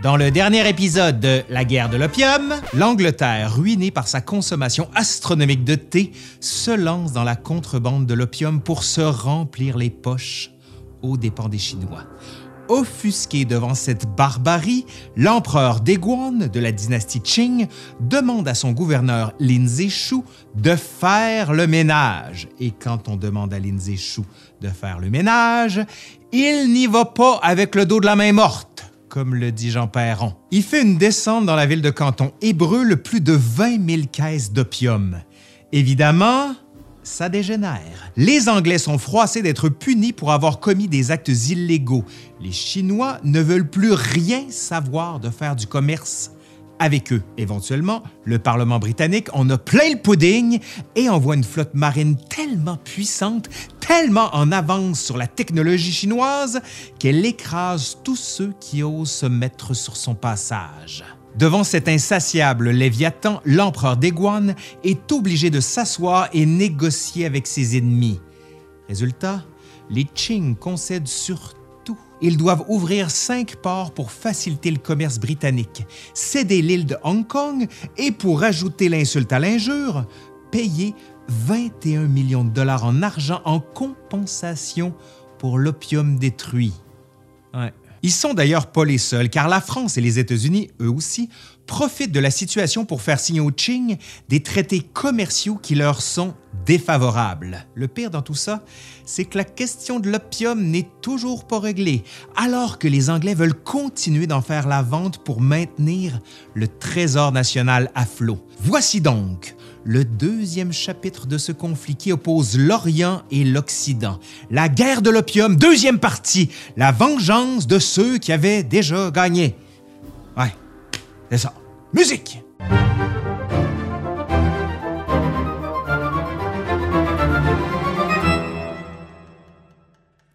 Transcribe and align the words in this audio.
Dans 0.00 0.16
le 0.16 0.30
dernier 0.30 0.68
épisode 0.68 1.18
de 1.18 1.42
La 1.48 1.64
guerre 1.64 1.90
de 1.90 1.96
l'opium, 1.96 2.54
l'Angleterre, 2.72 3.56
ruinée 3.56 3.90
par 3.90 4.06
sa 4.06 4.20
consommation 4.20 4.88
astronomique 4.94 5.64
de 5.64 5.74
thé, 5.74 6.12
se 6.38 6.70
lance 6.70 7.12
dans 7.12 7.24
la 7.24 7.34
contrebande 7.34 8.06
de 8.06 8.14
l'opium 8.14 8.60
pour 8.60 8.84
se 8.84 9.00
remplir 9.00 9.76
les 9.76 9.90
poches 9.90 10.52
aux 11.02 11.16
dépens 11.16 11.48
des 11.48 11.58
Chinois. 11.58 12.04
Offusqué 12.68 13.44
devant 13.44 13.74
cette 13.74 14.06
barbarie, 14.14 14.86
l'empereur 15.16 15.80
Daeguan 15.80 16.46
de 16.46 16.60
la 16.60 16.70
dynastie 16.70 17.20
Qing 17.20 17.66
demande 17.98 18.46
à 18.46 18.54
son 18.54 18.70
gouverneur 18.70 19.32
Lin 19.40 19.66
Zexu 19.66 20.22
de 20.54 20.76
faire 20.76 21.52
le 21.52 21.66
ménage. 21.66 22.46
Et 22.60 22.70
quand 22.70 23.08
on 23.08 23.16
demande 23.16 23.52
à 23.52 23.58
Lin 23.58 23.78
Zexu 23.80 24.20
de 24.60 24.68
faire 24.68 25.00
le 25.00 25.10
ménage, 25.10 25.84
il 26.30 26.72
n'y 26.72 26.86
va 26.86 27.04
pas 27.04 27.40
avec 27.42 27.74
le 27.74 27.84
dos 27.84 27.98
de 27.98 28.06
la 28.06 28.14
main 28.14 28.32
morte 28.32 28.87
comme 29.08 29.34
le 29.34 29.52
dit 29.52 29.70
Jean 29.70 29.88
Perron. 29.88 30.34
Il 30.50 30.62
fait 30.62 30.82
une 30.82 30.98
descente 30.98 31.46
dans 31.46 31.56
la 31.56 31.66
ville 31.66 31.82
de 31.82 31.90
Canton 31.90 32.32
et 32.42 32.52
brûle 32.52 32.96
plus 32.96 33.20
de 33.20 33.32
20 33.32 33.88
000 33.88 34.02
caisses 34.12 34.52
d'opium. 34.52 35.20
Évidemment, 35.72 36.54
ça 37.02 37.28
dégénère. 37.28 38.12
Les 38.16 38.48
Anglais 38.48 38.78
sont 38.78 38.98
froissés 38.98 39.42
d'être 39.42 39.68
punis 39.68 40.12
pour 40.12 40.32
avoir 40.32 40.60
commis 40.60 40.88
des 40.88 41.10
actes 41.10 41.28
illégaux. 41.28 42.04
Les 42.40 42.52
Chinois 42.52 43.18
ne 43.24 43.40
veulent 43.40 43.68
plus 43.68 43.92
rien 43.92 44.44
savoir 44.50 45.20
de 45.20 45.30
faire 45.30 45.56
du 45.56 45.66
commerce 45.66 46.32
avec 46.78 47.12
eux. 47.12 47.22
Éventuellement, 47.36 48.02
le 48.24 48.38
Parlement 48.38 48.78
britannique 48.78 49.28
en 49.32 49.48
a 49.50 49.58
plein 49.58 49.90
le 49.90 50.00
pudding 50.00 50.60
et 50.94 51.08
envoie 51.08 51.34
une 51.34 51.44
flotte 51.44 51.74
marine 51.74 52.16
tellement 52.28 52.76
puissante, 52.76 53.48
tellement 53.88 54.28
en 54.34 54.52
avance 54.52 55.00
sur 55.00 55.16
la 55.16 55.26
technologie 55.26 55.92
chinoise, 55.92 56.60
qu'elle 56.98 57.24
écrase 57.24 57.96
tous 58.04 58.16
ceux 58.16 58.52
qui 58.60 58.82
osent 58.82 59.10
se 59.10 59.26
mettre 59.26 59.72
sur 59.72 59.96
son 59.96 60.14
passage. 60.14 61.04
Devant 61.36 61.64
cet 61.64 61.88
insatiable 61.88 62.68
Léviathan, 62.70 63.40
l'empereur 63.46 63.96
Daeguan 63.96 64.54
est 64.84 65.10
obligé 65.10 65.48
de 65.48 65.60
s'asseoir 65.60 66.28
et 66.34 66.44
négocier 66.44 67.24
avec 67.24 67.46
ses 67.46 67.78
ennemis. 67.78 68.20
Résultat, 68.88 69.42
les 69.88 70.04
Qing 70.04 70.54
concèdent 70.54 71.08
sur 71.08 71.54
ils 72.20 72.36
doivent 72.36 72.64
ouvrir 72.66 73.12
cinq 73.12 73.54
ports 73.54 73.92
pour 73.92 74.10
faciliter 74.10 74.72
le 74.72 74.78
commerce 74.78 75.20
britannique, 75.20 75.86
céder 76.14 76.62
l'île 76.62 76.84
de 76.84 76.96
Hong 77.04 77.24
Kong 77.24 77.68
et, 77.96 78.10
pour 78.10 78.42
ajouter 78.42 78.88
l'insulte 78.88 79.32
à 79.32 79.38
l'injure, 79.38 80.04
payer 80.50 80.96
21 81.28 82.06
millions 82.06 82.44
de 82.44 82.50
dollars 82.50 82.84
en 82.84 83.02
argent 83.02 83.40
en 83.44 83.60
compensation 83.60 84.94
pour 85.38 85.58
l'opium 85.58 86.18
détruit. 86.18 86.72
Ils 88.02 88.12
sont 88.12 88.34
d'ailleurs 88.34 88.66
pas 88.70 88.84
les 88.84 88.98
seuls, 88.98 89.28
car 89.28 89.48
la 89.48 89.60
France 89.60 89.98
et 89.98 90.00
les 90.00 90.18
États-Unis, 90.18 90.70
eux 90.80 90.90
aussi, 90.90 91.28
profitent 91.66 92.12
de 92.12 92.20
la 92.20 92.30
situation 92.30 92.84
pour 92.84 93.02
faire 93.02 93.20
signer 93.20 93.40
aux 93.40 93.50
Qing 93.50 93.96
des 94.28 94.42
traités 94.42 94.80
commerciaux 94.80 95.56
qui 95.56 95.74
leur 95.74 96.00
sont 96.00 96.34
défavorables. 96.64 97.66
Le 97.74 97.88
pire 97.88 98.10
dans 98.10 98.22
tout 98.22 98.34
ça, 98.34 98.62
c'est 99.04 99.24
que 99.24 99.36
la 99.36 99.44
question 99.44 100.00
de 100.00 100.10
l'opium 100.10 100.62
n'est 100.62 100.88
toujours 101.02 101.46
pas 101.46 101.58
réglée, 101.58 102.04
alors 102.36 102.78
que 102.78 102.88
les 102.88 103.10
Anglais 103.10 103.34
veulent 103.34 103.54
continuer 103.54 104.26
d'en 104.26 104.42
faire 104.42 104.68
la 104.68 104.82
vente 104.82 105.18
pour 105.18 105.40
maintenir 105.40 106.20
le 106.54 106.68
trésor 106.68 107.32
national 107.32 107.90
à 107.94 108.06
flot. 108.06 108.38
Voici 108.60 109.00
donc 109.00 109.56
le 109.88 110.04
deuxième 110.04 110.70
chapitre 110.70 111.26
de 111.26 111.38
ce 111.38 111.50
conflit 111.50 111.96
qui 111.96 112.12
oppose 112.12 112.58
l'Orient 112.58 113.22
et 113.30 113.42
l'Occident. 113.42 114.20
La 114.50 114.68
guerre 114.68 115.00
de 115.00 115.08
l'opium, 115.08 115.56
deuxième 115.56 115.98
partie, 115.98 116.50
la 116.76 116.92
vengeance 116.92 117.66
de 117.66 117.78
ceux 117.78 118.18
qui 118.18 118.30
avaient 118.30 118.62
déjà 118.62 119.10
gagné. 119.10 119.56
Ouais, 120.36 120.54
c'est 121.30 121.38
ça. 121.38 121.54
Musique! 121.94 122.38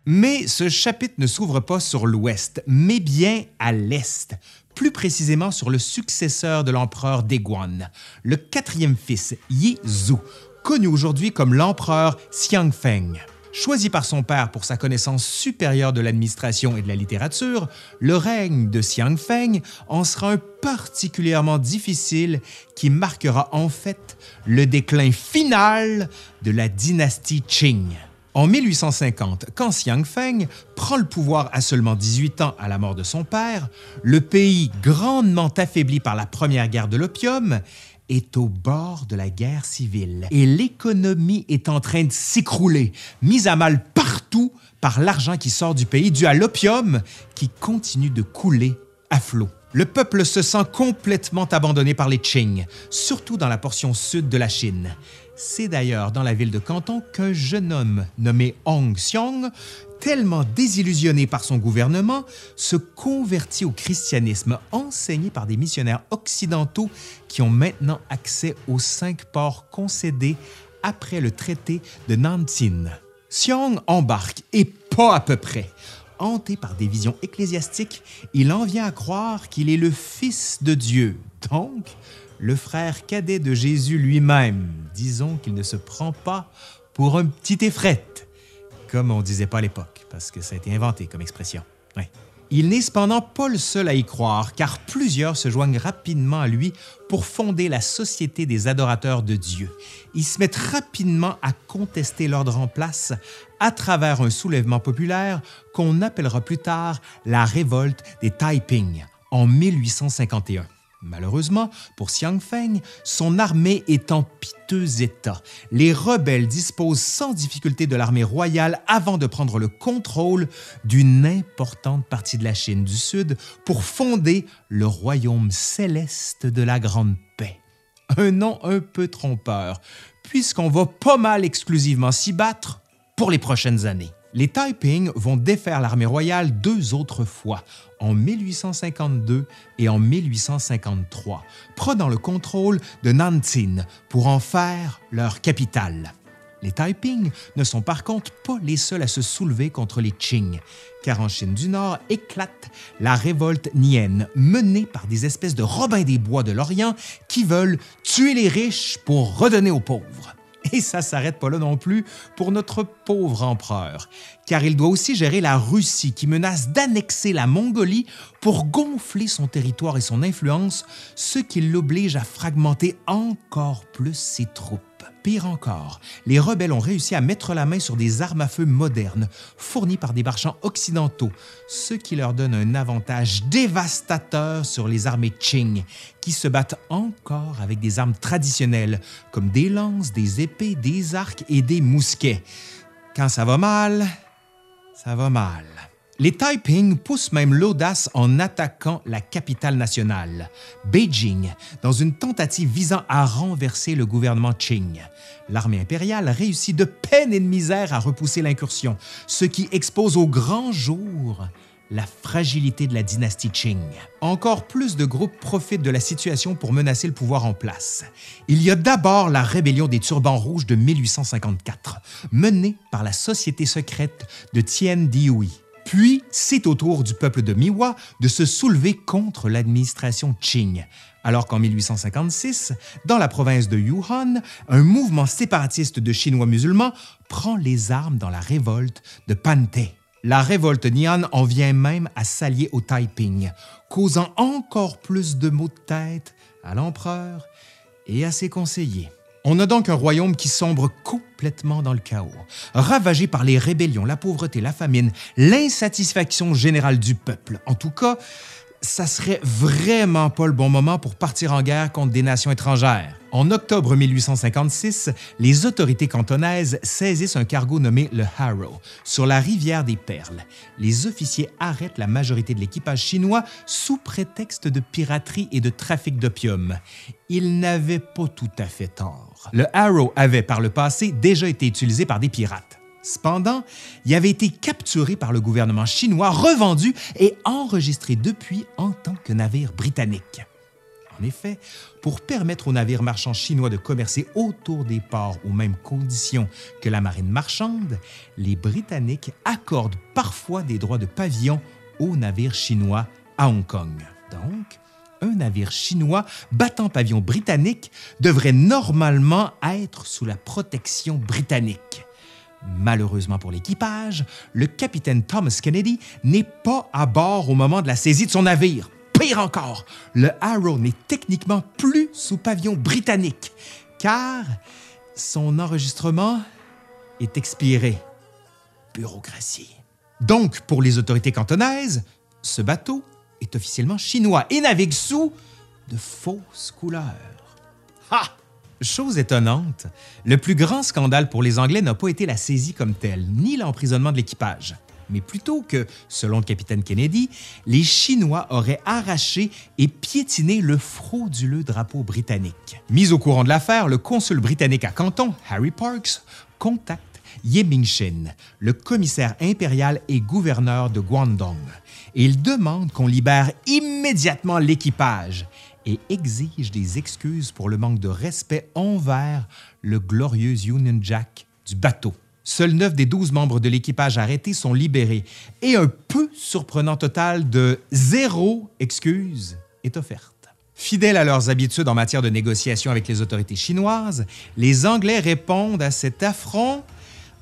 Mais 0.06 0.48
ce 0.48 0.68
chapitre 0.68 1.14
ne 1.20 1.28
s'ouvre 1.28 1.60
pas 1.60 1.80
sur 1.80 2.08
l'ouest, 2.08 2.64
mais 2.66 3.00
bien 3.00 3.44
à 3.60 3.72
l'est, 3.72 4.34
plus 4.76 4.92
précisément 4.92 5.52
sur 5.52 5.70
le 5.70 5.80
successeur 5.80 6.64
de 6.64 6.72
l'empereur 6.72 7.24
Daeguan, 7.24 7.90
le 8.24 8.36
quatrième 8.36 8.96
fils, 8.96 9.36
Yi 9.50 9.78
Zhu, 9.86 10.16
connu 10.64 10.88
aujourd'hui 10.88 11.32
comme 11.32 11.54
l'empereur 11.54 12.18
Xiangfeng. 12.32 13.20
Choisi 13.52 13.92
par 13.92 14.04
son 14.04 14.24
père 14.24 14.50
pour 14.50 14.66
sa 14.66 14.78
connaissance 14.78 15.24
supérieure 15.24 15.94
de 15.94 16.02
l'administration 16.02 16.76
et 16.76 16.82
de 16.82 16.88
la 16.88 16.96
littérature, 16.96 17.68
le 18.00 18.18
règne 18.18 18.72
de 18.72 18.80
Xiangfeng 18.80 19.62
en 19.88 20.04
sera 20.04 20.32
un 20.32 20.38
particulièrement 20.38 21.60
difficile 21.60 22.42
qui 22.76 22.90
marquera 22.90 23.50
en 23.52 23.70
fait 23.70 24.18
le 24.48 24.66
déclin 24.66 25.12
final 25.12 26.10
de 26.42 26.50
la 26.50 26.68
dynastie 26.68 27.44
Qing. 27.44 27.90
En 28.36 28.48
1850, 28.48 29.46
quand 29.54 29.70
Xiang 29.70 30.04
Feng 30.04 30.48
prend 30.76 30.98
le 30.98 31.06
pouvoir 31.06 31.50
à 31.54 31.62
seulement 31.62 31.94
18 31.94 32.42
ans 32.42 32.56
à 32.58 32.68
la 32.68 32.80
mort 32.80 32.96
de 32.96 33.04
son 33.04 33.24
père, 33.24 33.68
le 34.02 34.22
pays, 34.22 34.72
grandement 34.82 35.50
affaibli 35.56 36.00
par 36.00 36.16
la 36.16 36.26
première 36.26 36.68
guerre 36.68 36.88
de 36.88 36.98
l'opium, 36.98 37.60
est 38.10 38.36
au 38.36 38.48
bord 38.48 39.06
de 39.08 39.16
la 39.16 39.30
guerre 39.30 39.66
civile 39.66 40.28
et 40.32 40.46
l'économie 40.48 41.46
est 41.48 41.70
en 41.70 41.80
train 41.80 42.04
de 42.04 42.12
s'écrouler, 42.12 42.92
mise 43.22 43.48
à 43.48 43.56
mal 43.56 43.84
partout 43.94 44.52
par 44.82 45.00
l'argent 45.00 45.38
qui 45.38 45.52
sort 45.52 45.76
du 45.76 45.86
pays 45.86 46.12
dû 46.12 46.26
à 46.26 46.34
l'opium 46.34 47.02
qui 47.36 47.50
continue 47.50 48.10
de 48.10 48.24
couler 48.24 48.74
à 49.10 49.20
flot. 49.20 49.50
Le 49.76 49.86
peuple 49.86 50.24
se 50.24 50.44
sent 50.44 50.66
complètement 50.72 51.46
abandonné 51.46 51.96
par 51.96 52.08
les 52.08 52.20
Qing, 52.20 52.68
surtout 52.92 53.38
dans 53.38 53.48
la 53.48 53.58
portion 53.58 53.96
sud 53.96 54.30
de 54.30 54.38
la 54.38 54.48
Chine. 54.48 54.96
C'est 55.36 55.68
d'ailleurs 55.68 56.12
dans 56.12 56.22
la 56.22 56.36
ville 56.36 56.52
de 56.52 56.60
Canton 56.60 57.02
qu'un 57.12 57.34
jeune 57.34 57.74
homme 57.74 58.06
nommé 58.20 58.56
Hong 58.66 58.96
Xiong, 58.96 59.50
tellement 60.00 60.44
désillusionné 60.56 61.26
par 61.26 61.44
son 61.44 61.58
gouvernement, 61.58 62.24
se 62.56 62.76
convertit 62.76 63.66
au 63.66 63.72
christianisme 63.72 64.60
enseigné 64.72 65.32
par 65.32 65.48
des 65.48 65.58
missionnaires 65.58 66.04
occidentaux 66.12 66.92
qui 67.28 67.42
ont 67.42 67.50
maintenant 67.50 68.00
accès 68.12 68.56
aux 68.68 68.78
cinq 68.78 69.26
ports 69.26 69.70
concédés 69.72 70.38
après 70.84 71.20
le 71.20 71.32
traité 71.32 71.82
de 72.10 72.16
Nantin. 72.16 72.92
Xiong 73.32 73.80
embarque, 73.88 74.44
et 74.54 74.66
pas 74.66 75.16
à 75.16 75.20
peu 75.20 75.38
près. 75.38 75.72
Hanté 76.24 76.56
par 76.56 76.76
des 76.76 76.88
visions 76.88 77.18
ecclésiastiques, 77.22 78.02
il 78.34 78.54
en 78.54 78.64
vient 78.64 78.86
à 78.86 78.92
croire 78.92 79.50
qu'il 79.50 79.70
est 79.70 79.78
le 79.78 79.92
Fils 79.92 80.64
de 80.64 80.74
Dieu, 80.74 81.18
donc 81.52 81.86
le 82.40 82.56
frère 82.56 83.06
cadet 83.06 83.40
de 83.40 83.54
Jésus 83.54 83.98
lui-même. 83.98 84.72
Disons 84.96 85.36
qu'il 85.36 85.54
ne 85.54 85.64
se 85.64 85.76
prend 85.76 86.14
pas 86.14 86.50
pour 86.94 87.18
un 87.18 87.26
petit 87.26 87.66
effrette, 87.66 88.28
comme 88.90 89.12
on 89.12 89.22
disait 89.22 89.48
pas 89.48 89.58
à 89.58 89.62
l'époque, 89.62 90.06
parce 90.10 90.32
que 90.32 90.40
ça 90.40 90.56
a 90.56 90.58
été 90.58 90.74
inventé 90.74 91.08
comme 91.08 91.22
expression. 91.22 91.62
Il 92.56 92.70
n'est 92.70 92.82
cependant 92.82 93.20
pas 93.20 93.48
le 93.48 93.58
seul 93.58 93.88
à 93.88 93.96
y 93.96 94.04
croire, 94.04 94.54
car 94.54 94.78
plusieurs 94.78 95.38
se 95.38 95.50
joignent 95.50 95.80
rapidement 95.80 96.40
à 96.40 96.48
lui 96.48 96.72
pour 97.10 97.26
fonder 97.26 97.68
la 97.68 97.82
Société 97.82 98.46
des 98.46 98.68
adorateurs 98.68 99.24
de 99.24 99.36
Dieu. 99.36 99.76
Ils 100.14 100.24
se 100.24 100.38
mettent 100.38 100.56
rapidement 100.56 101.40
à 101.42 101.52
contester 101.52 102.28
l'ordre 102.28 102.60
en 102.60 102.68
place 102.68 103.12
à 103.60 103.72
travers 103.72 104.22
un 104.22 104.30
soulèvement 104.30 104.80
populaire 104.80 105.42
qu'on 105.74 106.04
appellera 106.04 106.42
plus 106.42 106.60
tard 106.60 107.02
la 107.26 107.44
révolte 107.44 108.04
des 108.22 108.30
Taiping 108.30 109.04
en 109.32 109.48
1851. 109.48 110.68
Malheureusement, 111.04 111.70
pour 111.98 112.08
Xiang 112.08 112.40
Feng, 112.40 112.80
son 113.04 113.38
armée 113.38 113.84
est 113.88 114.14
en 114.14 114.24
piteux 114.24 115.02
état. 115.02 115.42
Les 115.70 115.92
rebelles 115.92 116.48
disposent 116.48 117.02
sans 117.02 117.34
difficulté 117.34 117.88
de 117.88 117.96
l'armée 117.98 118.24
royale 118.24 118.82
avant 118.88 119.18
de 119.18 119.28
prendre 119.28 119.60
le 119.60 119.68
contrôle 119.68 120.48
d'une 120.86 121.26
importante 121.26 122.08
partie 122.08 122.38
de 122.38 122.46
la 122.46 122.54
Chine 122.54 122.86
du 122.86 122.96
Sud 122.96 123.38
pour 123.66 123.84
fonder 123.84 124.46
le 124.70 124.88
royaume 124.88 125.52
céleste 125.52 126.46
de 126.46 126.64
la 126.64 126.80
Grande 126.80 127.16
Paix. 127.38 127.60
Un 128.18 128.32
nom 128.32 128.60
un 128.64 128.80
peu 128.80 129.10
trompeur, 129.10 129.82
puisqu'on 130.24 130.70
va 130.70 130.86
pas 130.86 131.18
mal 131.18 131.44
exclusivement 131.44 132.14
s'y 132.14 132.32
battre 132.32 132.82
pour 133.18 133.30
les 133.30 133.40
prochaines 133.40 133.86
années. 133.86 134.12
Les 134.36 134.48
Taiping 134.48 135.12
vont 135.16 135.38
défaire 135.38 135.80
l'armée 135.80 136.08
royale 136.08 136.60
deux 136.60 136.96
autres 136.96 137.24
fois, 137.24 137.64
en 138.00 138.16
1852 138.16 139.46
et 139.78 139.90
en 139.90 140.00
1853, 140.00 141.44
prenant 141.76 142.10
le 142.10 142.18
contrôle 142.18 142.80
de 143.04 143.12
Nantin 143.12 143.86
pour 144.10 144.26
en 144.26 144.40
faire 144.40 145.02
leur 145.12 145.40
capitale. 145.40 146.14
Les 146.64 146.72
Taiping 146.72 147.30
ne 147.58 147.64
sont 147.64 147.82
par 147.82 148.04
contre 148.04 148.32
pas 148.44 148.58
les 148.64 148.78
seuls 148.78 149.04
à 149.04 149.08
se 149.08 149.22
soulever 149.22 149.70
contre 149.70 150.02
les 150.02 150.12
Qing, 150.12 150.60
car 151.04 151.22
en 151.22 151.28
Chine 151.28 151.54
du 151.54 151.70
Nord 151.70 152.00
éclate 152.10 152.72
la 153.00 153.14
révolte 153.14 153.70
Nien, 153.76 154.28
menée 154.34 154.88
par 154.88 155.06
des 155.06 155.28
espèces 155.28 155.56
de 155.56 155.64
Robins 155.64 156.02
des 156.02 156.18
Bois 156.18 156.42
de 156.42 156.54
l'Orient 156.54 156.96
qui 157.28 157.44
veulent 157.44 157.78
tuer 158.04 158.34
les 158.34 158.48
riches 158.48 158.98
pour 159.06 159.38
redonner 159.38 159.70
aux 159.70 159.80
pauvres. 159.80 160.36
Et 160.72 160.82
ça 160.82 161.02
s'arrête 161.02 161.40
pas 161.40 161.50
là 161.50 161.60
non 161.60 161.78
plus 161.78 162.06
pour 162.36 162.52
notre 162.52 162.84
pauvre 163.06 163.44
empereur, 163.44 164.10
car 164.46 164.64
il 164.64 164.76
doit 164.76 164.88
aussi 164.88 165.16
gérer 165.16 165.42
la 165.42 165.58
Russie 165.58 166.14
qui 166.14 166.28
menace 166.28 166.70
d'annexer 166.70 167.34
la 167.34 167.48
Mongolie 167.48 168.06
pour 168.42 168.66
gonfler 168.66 169.28
son 169.28 169.48
territoire 169.48 169.98
et 169.98 170.02
son 170.02 170.24
influence, 170.24 170.86
ce 171.16 171.40
qui 171.40 171.62
l'oblige 171.62 172.16
à 172.16 172.24
fragmenter 172.24 172.98
encore 173.08 173.86
plus 173.86 174.16
ses 174.18 174.46
troupes. 174.46 174.82
Pire 175.24 175.48
encore, 175.48 176.02
les 176.26 176.38
rebelles 176.38 176.74
ont 176.74 176.80
réussi 176.80 177.16
à 177.16 177.22
mettre 177.22 177.54
la 177.54 177.66
main 177.66 177.80
sur 177.80 177.96
des 177.96 178.22
armes 178.22 178.42
à 178.42 178.50
feu 178.50 178.66
modernes, 178.66 179.30
fournies 179.56 179.96
par 179.96 180.12
des 180.12 180.22
marchands 180.22 180.58
occidentaux, 180.64 181.32
ce 181.70 181.94
qui 181.94 182.18
leur 182.18 182.34
donne 182.34 182.54
un 182.54 182.76
avantage 182.76 183.44
dévastateur 183.46 184.66
sur 184.66 184.90
les 184.90 185.08
armées 185.08 185.30
Qing, 185.30 185.86
qui 186.20 186.34
se 186.34 186.50
battent 186.50 186.78
encore 186.90 187.56
avec 187.62 187.80
des 187.80 188.00
armes 188.00 188.16
traditionnelles, 188.20 189.00
comme 189.32 189.50
des 189.50 189.70
lances, 189.70 190.12
des 190.12 190.42
épées, 190.42 190.76
des 190.76 191.16
arcs 191.16 191.46
et 191.48 191.62
des 191.62 191.80
mousquets. 191.80 192.44
Quand 193.16 193.30
ça 193.30 193.46
va 193.46 193.60
mal, 193.60 194.08
ça 194.96 195.16
va 195.16 195.30
mal. 195.30 195.66
Les 196.18 196.32
Taiping 196.32 196.98
poussent 196.98 197.32
même 197.32 197.54
l'audace 197.54 198.10
en 198.16 198.40
attaquant 198.40 199.04
la 199.06 199.22
capitale 199.22 199.76
nationale, 199.76 200.50
Beijing, 200.86 201.54
dans 201.84 201.92
une 201.92 202.14
tentative 202.16 202.70
visant 202.70 203.04
à 203.10 203.26
renverser 203.26 203.94
le 203.94 204.08
gouvernement 204.08 204.54
Qing. 204.54 205.00
L'armée 205.48 205.80
impériale 205.80 206.30
réussit 206.30 206.76
de 206.76 206.86
peine 206.86 207.34
et 207.34 207.40
de 207.40 207.46
misère 207.46 207.94
à 207.94 208.00
repousser 208.00 208.42
l'incursion, 208.42 208.98
ce 209.28 209.46
qui 209.46 209.70
expose 209.72 210.18
au 210.18 210.26
grand 210.26 210.72
jour 210.72 211.48
la 211.94 212.06
fragilité 212.06 212.88
de 212.88 212.94
la 212.94 213.04
dynastie 213.04 213.52
Qing. 213.52 213.80
Encore 214.20 214.68
plus 214.68 214.96
de 214.96 215.06
groupes 215.06 215.40
profitent 215.40 215.84
de 215.84 215.92
la 215.92 216.00
situation 216.00 216.56
pour 216.56 216.74
menacer 216.74 217.08
le 217.08 217.14
pouvoir 217.14 217.46
en 217.46 217.54
place. 217.54 218.04
Il 218.48 218.62
y 218.64 218.72
a 218.72 218.76
d'abord 218.76 219.30
la 219.30 219.44
rébellion 219.44 219.88
des 219.88 220.00
Turbans 220.00 220.38
Rouges 220.38 220.66
de 220.66 220.76
1854, 220.76 222.02
menée 222.32 222.76
par 222.92 223.04
la 223.04 223.14
société 223.14 223.68
secrète 223.68 224.28
de 224.54 224.62
Tien 224.62 224.98
Dihui. 224.98 225.52
Puis, 225.86 226.24
c'est 226.32 226.66
au 226.66 226.76
tour 226.76 227.04
du 227.04 227.14
peuple 227.14 227.44
de 227.44 227.54
Miwa 227.54 227.96
de 228.22 228.28
se 228.28 228.46
soulever 228.46 228.96
contre 228.96 229.50
l'administration 229.50 230.36
Qing, 230.40 230.86
alors 231.24 231.46
qu'en 231.46 231.60
1856, 231.60 232.74
dans 233.06 233.18
la 233.18 233.28
province 233.28 233.70
de 233.70 233.78
Yunnan, 233.78 234.42
un 234.68 234.82
mouvement 234.82 235.26
séparatiste 235.26 236.00
de 236.00 236.14
Chinois 236.14 236.48
musulmans 236.48 236.94
prend 237.30 237.56
les 237.56 237.92
armes 237.92 238.18
dans 238.18 238.30
la 238.30 238.40
révolte 238.40 239.04
de 239.28 239.34
Pantay. 239.36 239.94
La 240.26 240.42
révolte 240.42 240.86
Nian 240.86 241.24
en 241.34 241.44
vient 241.44 241.74
même 241.74 242.08
à 242.16 242.24
s'allier 242.24 242.70
au 242.72 242.80
Taiping, 242.80 243.52
causant 243.90 244.34
encore 244.38 245.00
plus 245.00 245.36
de 245.36 245.50
maux 245.50 245.68
de 245.68 245.82
tête 245.86 246.34
à 246.64 246.76
l'empereur 246.76 247.46
et 248.08 248.24
à 248.24 248.32
ses 248.32 248.48
conseillers. 248.48 249.12
On 249.44 249.60
a 249.60 249.66
donc 249.66 249.90
un 249.90 249.94
royaume 249.94 250.38
qui 250.38 250.48
sombre 250.48 250.90
complètement 251.04 251.82
dans 251.82 251.92
le 251.92 252.00
chaos, 252.00 252.32
ravagé 252.74 253.28
par 253.28 253.44
les 253.44 253.58
rébellions, 253.58 254.06
la 254.06 254.16
pauvreté, 254.16 254.62
la 254.62 254.72
famine, 254.72 255.12
l'insatisfaction 255.36 256.54
générale 256.54 257.00
du 257.00 257.16
peuple. 257.16 257.60
En 257.66 257.76
tout 257.76 257.92
cas, 257.92 258.18
ça 258.84 259.08
serait 259.08 259.40
vraiment 259.44 260.30
pas 260.30 260.46
le 260.46 260.52
bon 260.52 260.70
moment 260.70 261.00
pour 261.00 261.16
partir 261.16 261.54
en 261.54 261.62
guerre 261.62 261.92
contre 261.92 262.12
des 262.12 262.22
nations 262.22 262.52
étrangères. 262.52 263.18
En 263.32 263.50
octobre 263.50 263.96
1856, 263.96 265.10
les 265.40 265.66
autorités 265.66 266.08
cantonaises 266.08 266.80
saisissent 266.84 267.36
un 267.36 267.46
cargo 267.46 267.80
nommé 267.80 268.10
le 268.14 268.26
Harrow 268.38 268.80
sur 269.04 269.26
la 269.26 269.40
rivière 269.40 269.84
des 269.84 269.96
Perles. 269.96 270.46
Les 270.78 271.08
officiers 271.08 271.50
arrêtent 271.60 271.98
la 271.98 272.08
majorité 272.08 272.54
de 272.54 272.60
l'équipage 272.60 273.02
chinois 273.02 273.44
sous 273.66 273.98
prétexte 273.98 274.68
de 274.68 274.82
piraterie 274.82 275.48
et 275.52 275.62
de 275.62 275.70
trafic 275.70 276.20
d'opium. 276.20 276.78
Ils 277.30 277.60
n'avaient 277.60 278.00
pas 278.00 278.28
tout 278.28 278.52
à 278.60 278.66
fait 278.66 278.90
tort. 278.90 279.50
Le 279.54 279.66
Harrow 279.76 280.14
avait 280.16 280.44
par 280.44 280.62
le 280.62 280.70
passé 280.70 281.12
déjà 281.12 281.48
été 281.48 281.66
utilisé 281.66 282.06
par 282.06 282.20
des 282.20 282.30
pirates. 282.30 282.83
Cependant, 283.04 283.64
il 284.06 284.16
avait 284.16 284.30
été 284.30 284.50
capturé 284.50 285.18
par 285.18 285.34
le 285.34 285.42
gouvernement 285.42 285.86
chinois, 285.86 286.30
revendu 286.30 286.96
et 287.20 287.36
enregistré 287.44 288.16
depuis 288.16 288.66
en 288.78 288.92
tant 288.92 289.16
que 289.24 289.34
navire 289.34 289.74
britannique. 289.74 290.42
En 291.20 291.24
effet, 291.24 291.60
pour 292.02 292.22
permettre 292.22 292.70
aux 292.70 292.72
navires 292.72 293.04
marchands 293.04 293.34
chinois 293.34 293.70
de 293.70 293.78
commercer 293.78 294.26
autour 294.36 294.86
des 294.86 295.00
ports 295.00 295.38
aux 295.46 295.52
mêmes 295.52 295.76
conditions 295.76 296.48
que 296.82 296.90
la 296.90 297.02
marine 297.02 297.30
marchande, 297.30 298.00
les 298.38 298.56
Britanniques 298.56 299.32
accordent 299.46 299.98
parfois 300.16 300.64
des 300.64 300.80
droits 300.80 300.98
de 300.98 301.06
pavillon 301.06 301.62
aux 302.00 302.16
navires 302.16 302.56
chinois 302.56 303.08
à 303.38 303.50
Hong 303.50 303.66
Kong. 303.66 304.02
Donc, 304.32 304.80
un 305.22 305.36
navire 305.36 305.72
chinois 305.72 306.26
battant 306.52 306.90
pavillon 306.90 307.20
britannique 307.20 307.92
devrait 308.20 308.52
normalement 308.52 309.52
être 309.62 310.08
sous 310.08 310.26
la 310.26 310.36
protection 310.36 311.16
britannique. 311.16 312.06
Malheureusement 312.78 313.40
pour 313.40 313.52
l'équipage, 313.52 314.26
le 314.54 314.68
capitaine 314.68 315.24
Thomas 315.24 315.60
Kennedy 315.62 316.00
n'est 316.24 316.44
pas 316.44 316.90
à 316.94 317.06
bord 317.06 317.50
au 317.50 317.56
moment 317.56 317.82
de 317.82 317.88
la 317.88 317.96
saisie 317.96 318.26
de 318.26 318.32
son 318.32 318.44
navire. 318.44 318.90
Pire 319.20 319.40
encore, 319.40 319.86
le 320.14 320.32
Arrow 320.42 320.78
n'est 320.78 320.94
techniquement 321.08 321.64
plus 321.78 322.10
sous 322.14 322.38
pavillon 322.38 322.74
britannique, 322.74 323.52
car 324.00 324.46
son 325.16 325.60
enregistrement 325.60 326.42
est 327.20 327.38
expiré. 327.38 327.98
Bureaucratie. 328.94 329.76
Donc, 330.22 330.62
pour 330.62 330.82
les 330.82 330.98
autorités 330.98 331.32
cantonaises, 331.32 332.04
ce 332.42 332.62
bateau 332.62 333.04
est 333.42 333.56
officiellement 333.56 333.98
chinois 333.98 334.46
et 334.50 334.62
navigue 334.62 334.94
sous 334.94 335.34
de 335.90 335.98
fausses 335.98 336.74
couleurs. 336.80 337.14
Ha! 338.12 338.24
Chose 338.82 339.18
étonnante, 339.18 339.88
le 340.26 340.38
plus 340.38 340.56
grand 340.56 340.84
scandale 340.84 341.30
pour 341.30 341.42
les 341.42 341.60
Anglais 341.60 341.82
n'a 341.82 341.94
pas 341.94 342.10
été 342.10 342.26
la 342.26 342.38
saisie 342.38 342.74
comme 342.74 342.94
telle, 342.94 343.26
ni 343.32 343.56
l'emprisonnement 343.56 344.12
de 344.12 344.18
l'équipage, 344.18 344.76
mais 345.10 345.22
plutôt 345.22 345.62
que, 345.62 345.88
selon 346.10 346.40
le 346.40 346.44
capitaine 346.44 346.84
Kennedy, 346.84 347.30
les 347.66 347.84
Chinois 347.84 348.48
auraient 348.50 348.82
arraché 348.86 349.52
et 349.78 349.88
piétiné 349.88 350.60
le 350.60 350.78
frauduleux 350.78 351.64
drapeau 351.64 352.04
britannique. 352.04 352.82
Mis 352.90 353.12
au 353.12 353.20
courant 353.20 353.44
de 353.44 353.50
l'affaire, 353.50 353.88
le 353.88 353.98
consul 353.98 354.40
britannique 354.40 354.84
à 354.84 354.92
Canton, 354.92 355.34
Harry 355.50 355.72
Parks, 355.72 356.22
contacte 356.60 357.22
Ye 357.44 357.64
Mingchen, 357.64 358.34
le 358.60 358.74
commissaire 358.74 359.36
impérial 359.42 360.02
et 360.08 360.20
gouverneur 360.20 360.90
de 360.90 361.00
Guangdong, 361.00 361.58
et 362.16 362.26
il 362.26 362.42
demande 362.42 362.92
qu'on 362.92 363.08
libère 363.08 363.52
immédiatement 363.66 364.60
l'équipage 364.60 365.48
et 365.86 366.00
exige 366.10 366.72
des 366.72 366.98
excuses 366.98 367.52
pour 367.52 367.70
le 367.70 367.78
manque 367.78 368.00
de 368.00 368.08
respect 368.08 368.70
envers 368.76 369.48
le 369.82 370.00
glorieux 370.00 370.56
Union 370.66 371.00
Jack 371.02 371.46
du 371.66 371.76
bateau. 371.76 372.14
Seuls 372.44 372.74
neuf 372.74 372.94
des 372.94 373.06
douze 373.06 373.32
membres 373.32 373.60
de 373.60 373.70
l'équipage 373.70 374.18
arrêtés 374.18 374.54
sont 374.54 374.74
libérés 374.74 375.24
et 375.62 375.76
un 375.76 375.88
peu 375.88 376.30
surprenant 376.34 376.98
total 376.98 377.50
de 377.50 377.80
zéro 377.92 378.70
excuse 378.80 379.58
est 379.84 379.96
offerte. 379.96 380.34
Fidèles 380.76 381.18
à 381.18 381.24
leurs 381.24 381.50
habitudes 381.50 381.88
en 381.88 381.94
matière 381.94 382.22
de 382.22 382.30
négociation 382.30 382.92
avec 382.92 383.08
les 383.08 383.22
autorités 383.22 383.56
chinoises, 383.56 384.26
les 384.58 384.86
Anglais 384.86 385.20
répondent 385.20 385.82
à 385.82 385.92
cet 385.92 386.24
affront 386.24 386.84